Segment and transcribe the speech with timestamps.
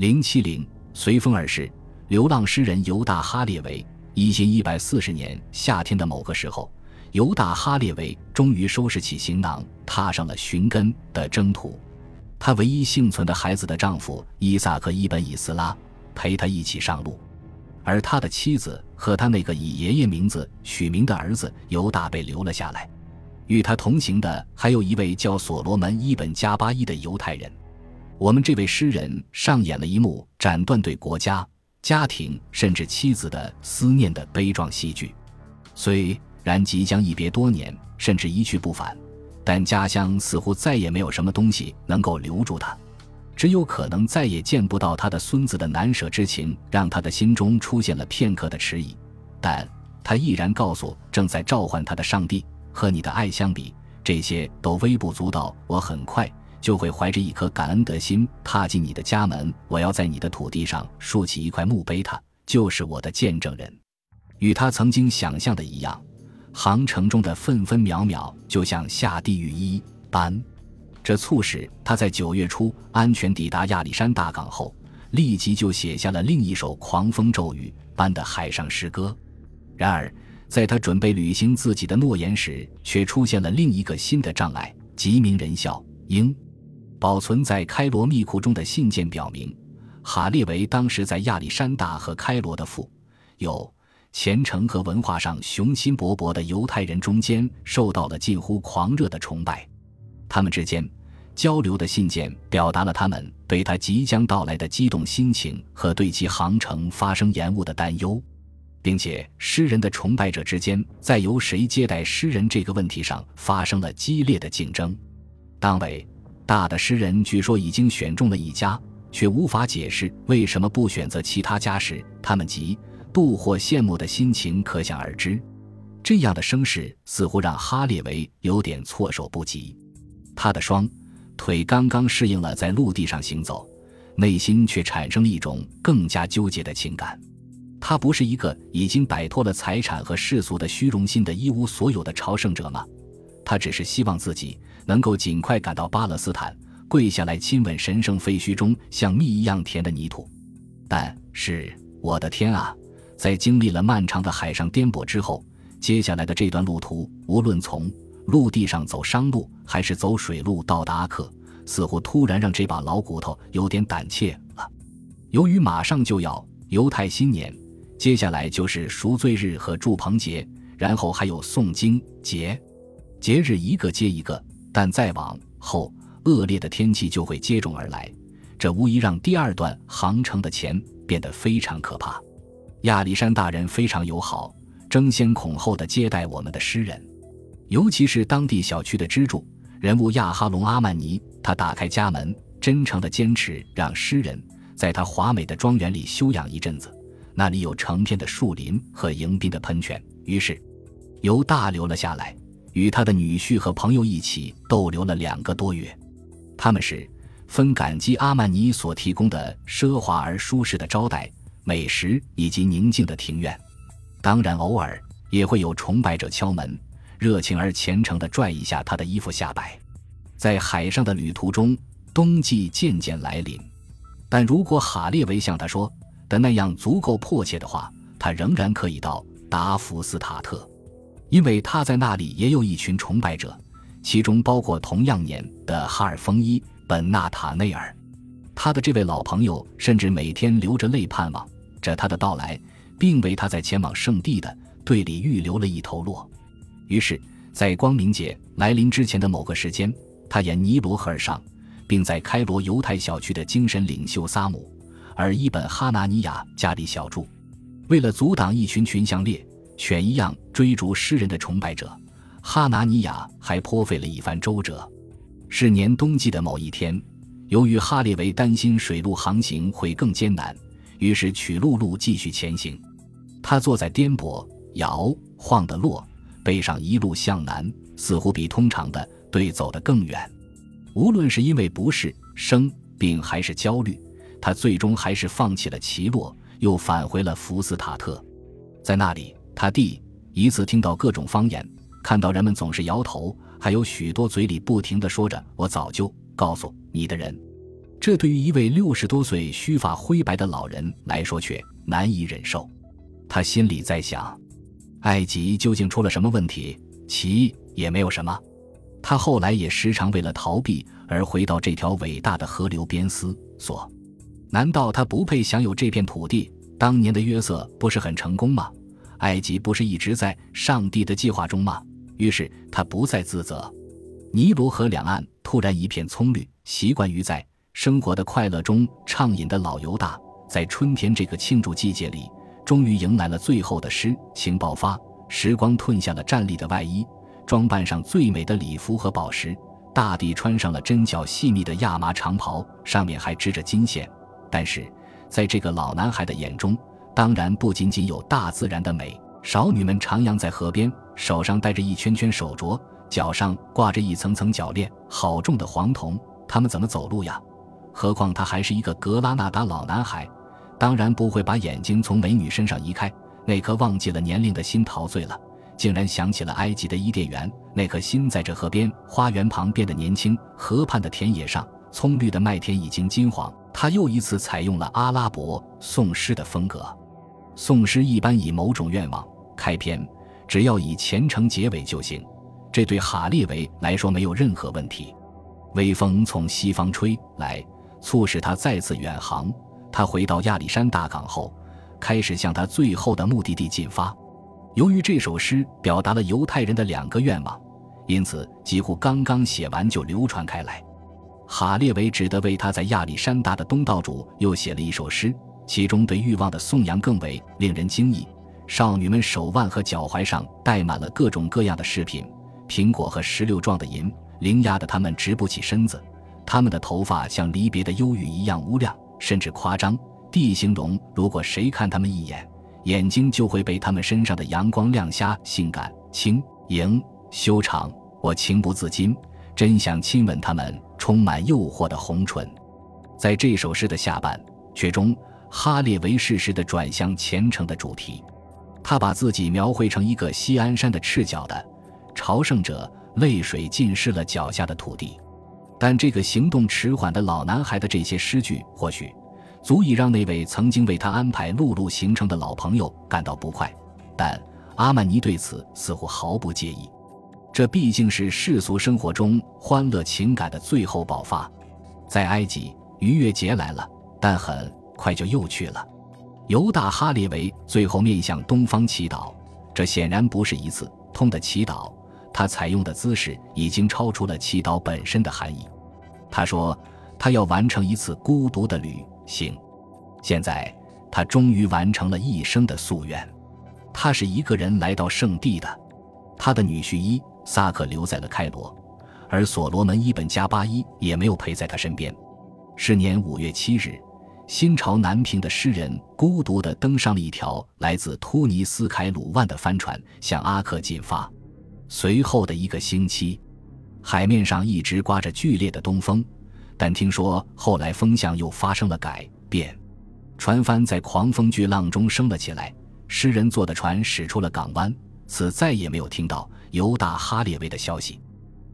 [0.00, 1.70] 零七零随风而逝，
[2.08, 3.84] 流浪诗人犹大·哈列维。
[4.14, 6.72] 一千一百四十年夏天的某个时候，
[7.12, 11.78] 犹大·哈列维终于收拾起行囊，踏上了寻根的征途。
[12.38, 15.76] 他唯一幸存的孩子的丈夫伊萨克·伊本·以斯拉
[16.14, 17.20] 陪他一起上路，
[17.84, 22.88] 而他的妻子和他那个以爷爷名字取名的儿子犹大被留了下来。
[23.48, 27.52] 与他同行的还有一位叫所罗门·伊本·加巴伊的犹太人。
[28.20, 31.46] 我们这位诗人上演了一幕斩断对国家、
[31.80, 35.14] 家庭甚至妻子的思念的悲壮戏剧。
[35.74, 38.94] 虽然即将一别多年，甚至一去不返，
[39.42, 42.76] 但家乡似乎再也没有什么东西能够留住他。
[43.34, 48.94] 只有可能再也见不到他的孙子的难舍之情，让他的心中出现了片刻的迟疑。
[49.40, 49.66] 但
[50.04, 52.44] 他毅然告诉正在召唤他的上帝。
[52.70, 55.56] 和你的爱相比，这些都微不足道。
[55.66, 59.52] 我很快就会怀着一颗感恩的心踏进你的家门。
[59.68, 63.78] 我要在你的土地上竖起一块墓碑，他就是我的见证人。
[64.38, 66.02] 与他曾经想象的一样，
[66.52, 70.42] 航程中的分分秒秒就像下地狱一般。
[71.02, 74.74] 这促使他在九月初安全抵达亚历山大港后，
[75.12, 79.16] 立即就写下了另一首狂风骤雨般的海上诗歌。
[79.76, 80.12] 然而。
[80.50, 86.34] 在他准备履行自己的诺言时，却出现了另一个新的障碍——吉名人笑英。
[87.00, 89.56] 保存在开罗密库中的信件表明，
[90.02, 92.88] 哈列维当时在亚历山大和开罗的富
[93.38, 93.72] 有、
[94.12, 99.66] 虔诚和文化上雄心勃勃的犹太人中间受到了近乎狂热的崇拜。
[100.28, 100.86] 他们之间
[101.34, 108.22] 交流的信件表达了他们对他即将到来的激动心情和对其航程发生延误的担忧。
[108.82, 114.96] 并且，诗人的崇拜者之间在由谁接待诗人这个问题上发生了激烈的竞争。
[115.58, 116.06] 当为
[116.50, 118.76] 大的诗人据说已经选中了一家，
[119.12, 122.76] 却无法解释为什么不选择其他家时，他们嫉
[123.12, 125.40] 妒或羡慕的心情可想而知。
[126.02, 129.76] 这样的声势似乎让哈列维有点措手不及。
[130.34, 130.90] 他的双
[131.36, 133.64] 腿刚刚适应了在陆地上行走，
[134.16, 137.16] 内心却产生了一种更加纠结的情感。
[137.80, 142.84] 他不是一个已经摆脱了财产和世俗的虚荣心的一无所有的朝圣者吗？
[143.44, 144.58] 他只是希望自己
[144.90, 146.52] 能够尽快赶到巴勒斯坦，
[146.88, 150.28] 跪下来亲吻神圣废墟中像蜜一样甜的泥土。
[150.88, 152.74] 但是，我的天啊！
[153.16, 155.44] 在经历了漫长的海上颠簸之后，
[155.78, 157.88] 接下来的这段路途，无论从
[158.26, 161.32] 陆地上走商路，还是走水路到达阿克，
[161.64, 164.68] 似乎突然让这把老骨头有点胆怯了。
[165.30, 167.54] 由于马上就要犹太新年。
[167.96, 170.44] 接下来就是赎罪日和祝棚节，
[170.76, 172.60] 然后还有诵经节，
[173.20, 174.42] 节日一个接一个。
[174.72, 175.92] 但再往后，
[176.24, 178.10] 恶劣的天气就会接踵而来，
[178.58, 182.20] 这无疑让第二段航程的钱变得非常可怕。
[182.82, 184.54] 亚历山大人非常友好，
[184.88, 187.04] 争先恐后的接待我们的诗人，
[187.68, 189.46] 尤其是当地小区的支柱
[189.80, 191.20] 人物亚哈隆阿曼尼。
[191.42, 194.42] 他打开家门，真诚的坚持让诗人
[194.76, 196.94] 在他华美的庄园里休养一阵子。
[197.34, 200.60] 那里有成片的树林和迎宾的喷泉，于是
[201.22, 202.36] 犹大留了下来，
[202.72, 205.96] 与他的女婿和朋友一起逗留了两个多月。
[206.56, 207.08] 他们是
[207.48, 211.30] 分感激阿曼尼所提供的奢华而舒适的招待、
[211.64, 213.58] 美食以及宁静的庭院。
[214.20, 215.00] 当然，偶尔
[215.30, 216.78] 也会有崇拜者敲门，
[217.18, 219.78] 热情而虔诚地拽一下他的衣服下摆。
[220.36, 221.76] 在海上的旅途中，
[222.12, 223.60] 冬季渐渐来临，
[224.28, 225.92] 但如果哈列维像他说。
[226.28, 230.64] 的那样足够迫切的话，他仍然可以到达福斯塔特，
[231.30, 233.56] 因为他在那里也有一群崇拜者，
[234.02, 237.94] 其中包括同样年的哈尔丰伊本纳塔内尔。
[238.54, 241.48] 他的这位老朋友甚至每天流着泪盼望
[241.80, 242.60] 着他的到来，
[242.98, 244.54] 并为他在前往圣地的
[244.84, 246.28] 队里预留了一头骆。
[246.88, 247.18] 于是，
[247.52, 249.92] 在光明节来临之前的某个时间，
[250.28, 251.40] 他沿尼罗河而上，
[251.86, 254.70] 并在开罗犹太小区的精神领袖萨姆。
[255.14, 257.26] 而伊本哈纳尼亚家里小住，
[257.88, 259.46] 为了阻挡一群群像猎
[259.80, 261.90] 犬一样追逐诗人的崇拜者，
[262.42, 264.86] 哈纳尼亚还颇费了一番周折。
[265.48, 267.02] 是年冬季的某一天，
[267.48, 270.54] 由于哈列维担心水路航行会更艰难，
[270.98, 272.78] 于是取陆路继续前行。
[273.42, 276.06] 他坐在颠簸摇晃的骆
[276.44, 280.30] 背上，一路向南，似乎比通常的队走得更远。
[280.94, 283.98] 无论是因为不适、生病还是焦虑。
[284.42, 288.22] 他最终还是放弃了奇洛，又返回了福斯塔特。
[288.84, 290.00] 在那里，他第
[290.32, 291.62] 一次听到各种方言，
[292.02, 297.38] 看到人们总是摇头，还有许多嘴里不停地说着“我早就告诉你的人”。
[298.00, 302.66] 这对于一位六十多岁、须发灰白的老人来说却难以忍受。
[303.28, 304.34] 他心里在想：
[305.00, 306.78] 埃及究竟出了什么问题？
[307.06, 308.34] 其也没有什么。
[309.02, 313.86] 他后来也时常为了逃避而回到这条伟大的河流边思索：
[314.48, 316.50] 难道他不配享有这片土地？
[316.78, 318.70] 当年的约瑟不是很成功吗？
[319.20, 321.82] 埃及不是一直在上帝的计划中吗？
[322.18, 323.72] 于是他不再自责。
[324.32, 330.18] 尼罗河两岸突然一片葱绿，习惯于在生活的快乐中畅饮的老犹大，
[330.48, 332.28] 在春天这个庆祝季节里，
[332.64, 334.98] 终于迎来了最后的诗情爆发。
[335.28, 337.06] 时光褪下了站立的外衣，
[337.46, 339.56] 装扮上最美的礼服和宝石。
[339.92, 344.08] 大地穿上了针脚细密的亚麻长袍，上面还织着金线。
[344.50, 344.86] 但是，
[345.28, 346.76] 在这个老男孩的眼中，
[347.14, 349.18] 当然不仅仅有大自然的美。
[349.42, 352.78] 少女们徜徉在河边，手上戴着一圈圈手镯，
[353.08, 357.40] 脚上挂着一层层脚链，好重的黄铜，他们怎么走路呀？
[357.92, 360.28] 何况他还是一个格拉纳达老男孩，
[360.78, 363.10] 当然不会把眼睛从美女身上移开。
[363.46, 365.36] 那颗忘记了年龄的心陶醉了，
[365.76, 367.50] 竟然想起了埃及的伊甸园。
[367.74, 370.38] 那颗心在这河边花园旁变得年轻。
[370.56, 373.52] 河畔的田野上，葱绿的麦田已经金黄。
[373.72, 376.84] 他又一次采用了阿拉伯颂诗的风格。
[377.54, 379.26] 颂诗一般以某种愿望
[379.56, 380.06] 开篇，
[380.48, 382.24] 只要以虔诚结尾就行。
[382.72, 385.14] 这对哈列维来说没有任何问题。
[385.74, 387.64] 微风从西方吹来，
[388.00, 389.52] 促使他再次远航。
[389.92, 391.52] 他回到亚历山大港后，
[391.98, 394.14] 开始向他最后的目的地进发。
[394.74, 397.60] 由于这首诗表达了犹太人的两个愿望，
[398.06, 400.82] 因此几乎刚刚写完就流传开来。
[401.52, 405.34] 哈列维只得为他在亚历山大的东道主又写了一首诗。
[405.66, 408.24] 其中对欲望的颂扬更为令人惊异。
[408.68, 412.24] 少女们手腕和脚踝上戴满了各种各样的饰品，
[412.68, 416.00] 苹果和石榴状的银铃压得她们直不起身子。
[416.46, 419.98] 她们的头发像离别的忧郁一样乌亮，甚至夸张
[420.30, 422.48] 地形容：如果谁看她们一眼，
[422.84, 425.36] 眼睛就会被她们身上的阳光亮瞎。
[425.42, 427.92] 性感、轻盈、修长，
[428.22, 429.16] 我情不自禁，
[429.56, 432.48] 真想亲吻她们充满诱惑的红唇。
[433.18, 434.40] 在这首诗的下半
[434.72, 435.16] 阙中。
[435.52, 438.22] 哈列维适时的转向虔诚的主题，
[438.84, 441.66] 他把自己描绘成一个西安山的赤脚的
[442.14, 445.18] 朝圣者，泪水浸湿了脚下的土地。
[445.76, 449.12] 但这个行动迟缓的老男孩的这些诗句，或许
[449.60, 453.68] 足以让那位曾经为他安排陆路行程的老朋友感到不快。
[454.16, 454.40] 但
[454.76, 456.88] 阿曼尼对此似乎毫不介意，
[457.52, 461.50] 这毕竟是世俗生活中欢乐情感的最后爆发。
[462.08, 463.88] 在埃及，逾越节来了，
[464.20, 464.72] 但很。
[465.00, 465.82] 快就又去了。
[466.48, 469.32] 犹大哈列维最后面向东方祈祷，
[469.72, 471.90] 这显然不是一次通的祈祷。
[472.34, 475.66] 他采用的姿势已经超出了祈祷本身的含义。
[476.30, 476.78] 他说，
[477.18, 479.56] 他要完成一次孤独的旅行。
[480.22, 480.70] 现在，
[481.10, 483.26] 他终于完成了一生的夙愿。
[483.94, 485.80] 他是一个人来到圣地的。
[486.36, 488.72] 他的女婿伊萨克留在了开罗，
[489.28, 492.14] 而所罗门伊本加巴伊也没有陪在他身边。
[492.76, 493.98] 是年五月七日。
[494.46, 501.28] 新朝南平的诗人孤独地登上了一条来自突尼斯凯鲁万的帆船，向阿克进发。
[501.88, 503.40] 随后的一个星期，
[504.00, 506.24] 海面上一直刮着剧烈的东风，
[506.76, 509.76] 但听说后来风向又发生了改变，
[510.38, 512.72] 船帆在狂风巨浪中升了起来。
[513.08, 514.94] 诗人坐的船驶出了港湾，
[515.26, 518.20] 此再也没有听到犹大哈列维的消息。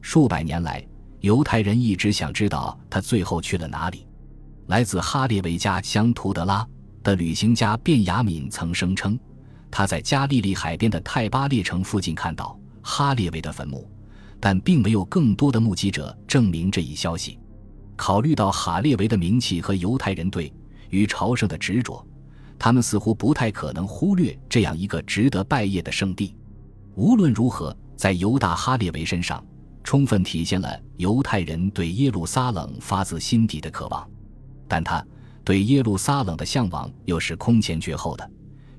[0.00, 0.86] 数百年来，
[1.20, 4.06] 犹太人一直想知道他最后去了哪里。
[4.66, 6.66] 来自哈列维家乡图德拉
[7.02, 9.18] 的旅行家卞雅敏曾声称，
[9.70, 13.90] 他在加利利海边的泰巴列城附近看到哈列维的坟墓，
[14.40, 17.38] 但并没有更多的目击者证明这一消息。
[17.96, 20.52] 考虑到哈列维的名气和犹太人对
[20.90, 22.06] 于朝圣的执着，
[22.58, 26.34] 他们似乎不太可能忽略这样一个值得拜谒的圣地。
[26.96, 29.44] 无论如何，在犹大哈列维身上，
[29.82, 34.08] 充分体现了犹太人对耶路撒冷发自心底的渴望。
[34.68, 35.04] 但他
[35.44, 38.30] 对耶路撒冷的向往又是空前绝后的，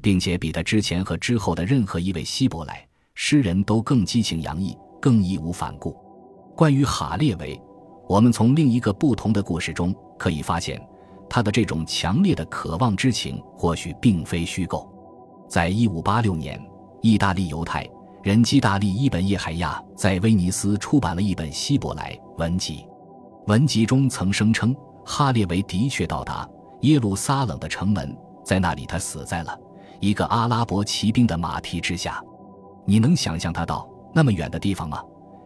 [0.00, 5.96] 并且比他之前和之后的任何一位希伯来诗人都更激情洋溢、更义无反顾。
[6.56, 7.60] 关于哈列维，
[8.08, 10.80] 我们从另一个不同的故事中可以发现，
[11.28, 14.88] 他的这种强烈的渴望之情或许并非虚构。
[15.48, 16.60] 在一五八六年，
[17.02, 17.86] 意大利犹太
[18.24, 22.82] 人基大利伊本叶海亚在威尼斯出版了一本希伯来文集，
[23.48, 24.74] 文集中曾声称。
[25.04, 26.48] 哈列维的确到达
[26.80, 29.54] 耶路撒冷的城门，在那里他死在了
[30.00, 32.18] 一个阿拉伯骑兵的马蹄之下。
[32.86, 35.02] 你能想象他到那么远的地方吗？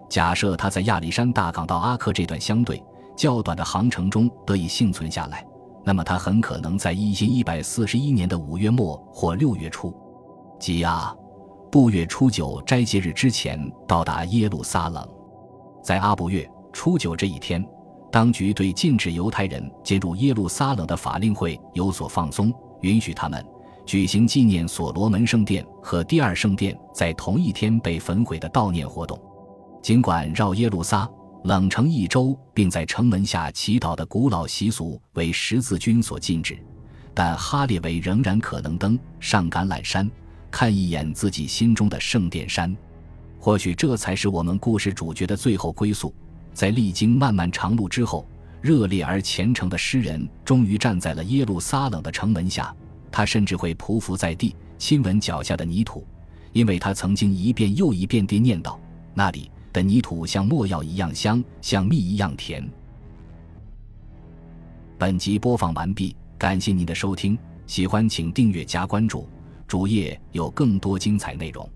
[0.09, 2.81] 假设他在亚历山大港到阿克这段相对
[3.17, 5.45] 较短的航程中得以幸存下来，
[5.85, 9.93] 那么他很可能在一千一百四十一年的五月末或六月初，
[10.61, 11.13] 即啊，
[11.71, 15.07] 布月初九斋节日之前到达耶路撒冷。
[15.83, 17.63] 在阿布月初九这一天，
[18.11, 23.45] 当局对禁止犹太人进入耶路撒冷的法令会有所放松，允许他们
[23.85, 29.21] 举行纪念所罗门圣殿和第二圣殿在同一天被焚毁的悼念活动。
[29.83, 31.09] 尽管绕耶路撒
[31.45, 36.59] 冷城一周，并在城门下祈祷的古老习俗为十字军所禁止，
[37.13, 40.11] 但哈列维仍然可能登上橄榄山，
[40.51, 42.77] 看一眼自己心中的圣殿山。
[43.39, 46.15] 或许这才是我们故事主角的最后归宿。
[46.53, 48.27] 在历经漫漫长路之后，
[48.61, 52.75] 热烈而虔诚的诗人终于站在了耶路撒冷的城门下。
[53.11, 56.07] 他甚至会匍匐在地，亲吻脚下的泥土，
[56.53, 58.77] 因为他曾经一遍又一遍地念叨
[59.15, 62.67] ：“那里。”的泥土像墨药一样香，像蜜一样甜。
[64.97, 69.29] 本集播放完毕，感谢您的收听，喜欢请订阅加关注，
[69.69, 71.71] 主页有更多精彩内容。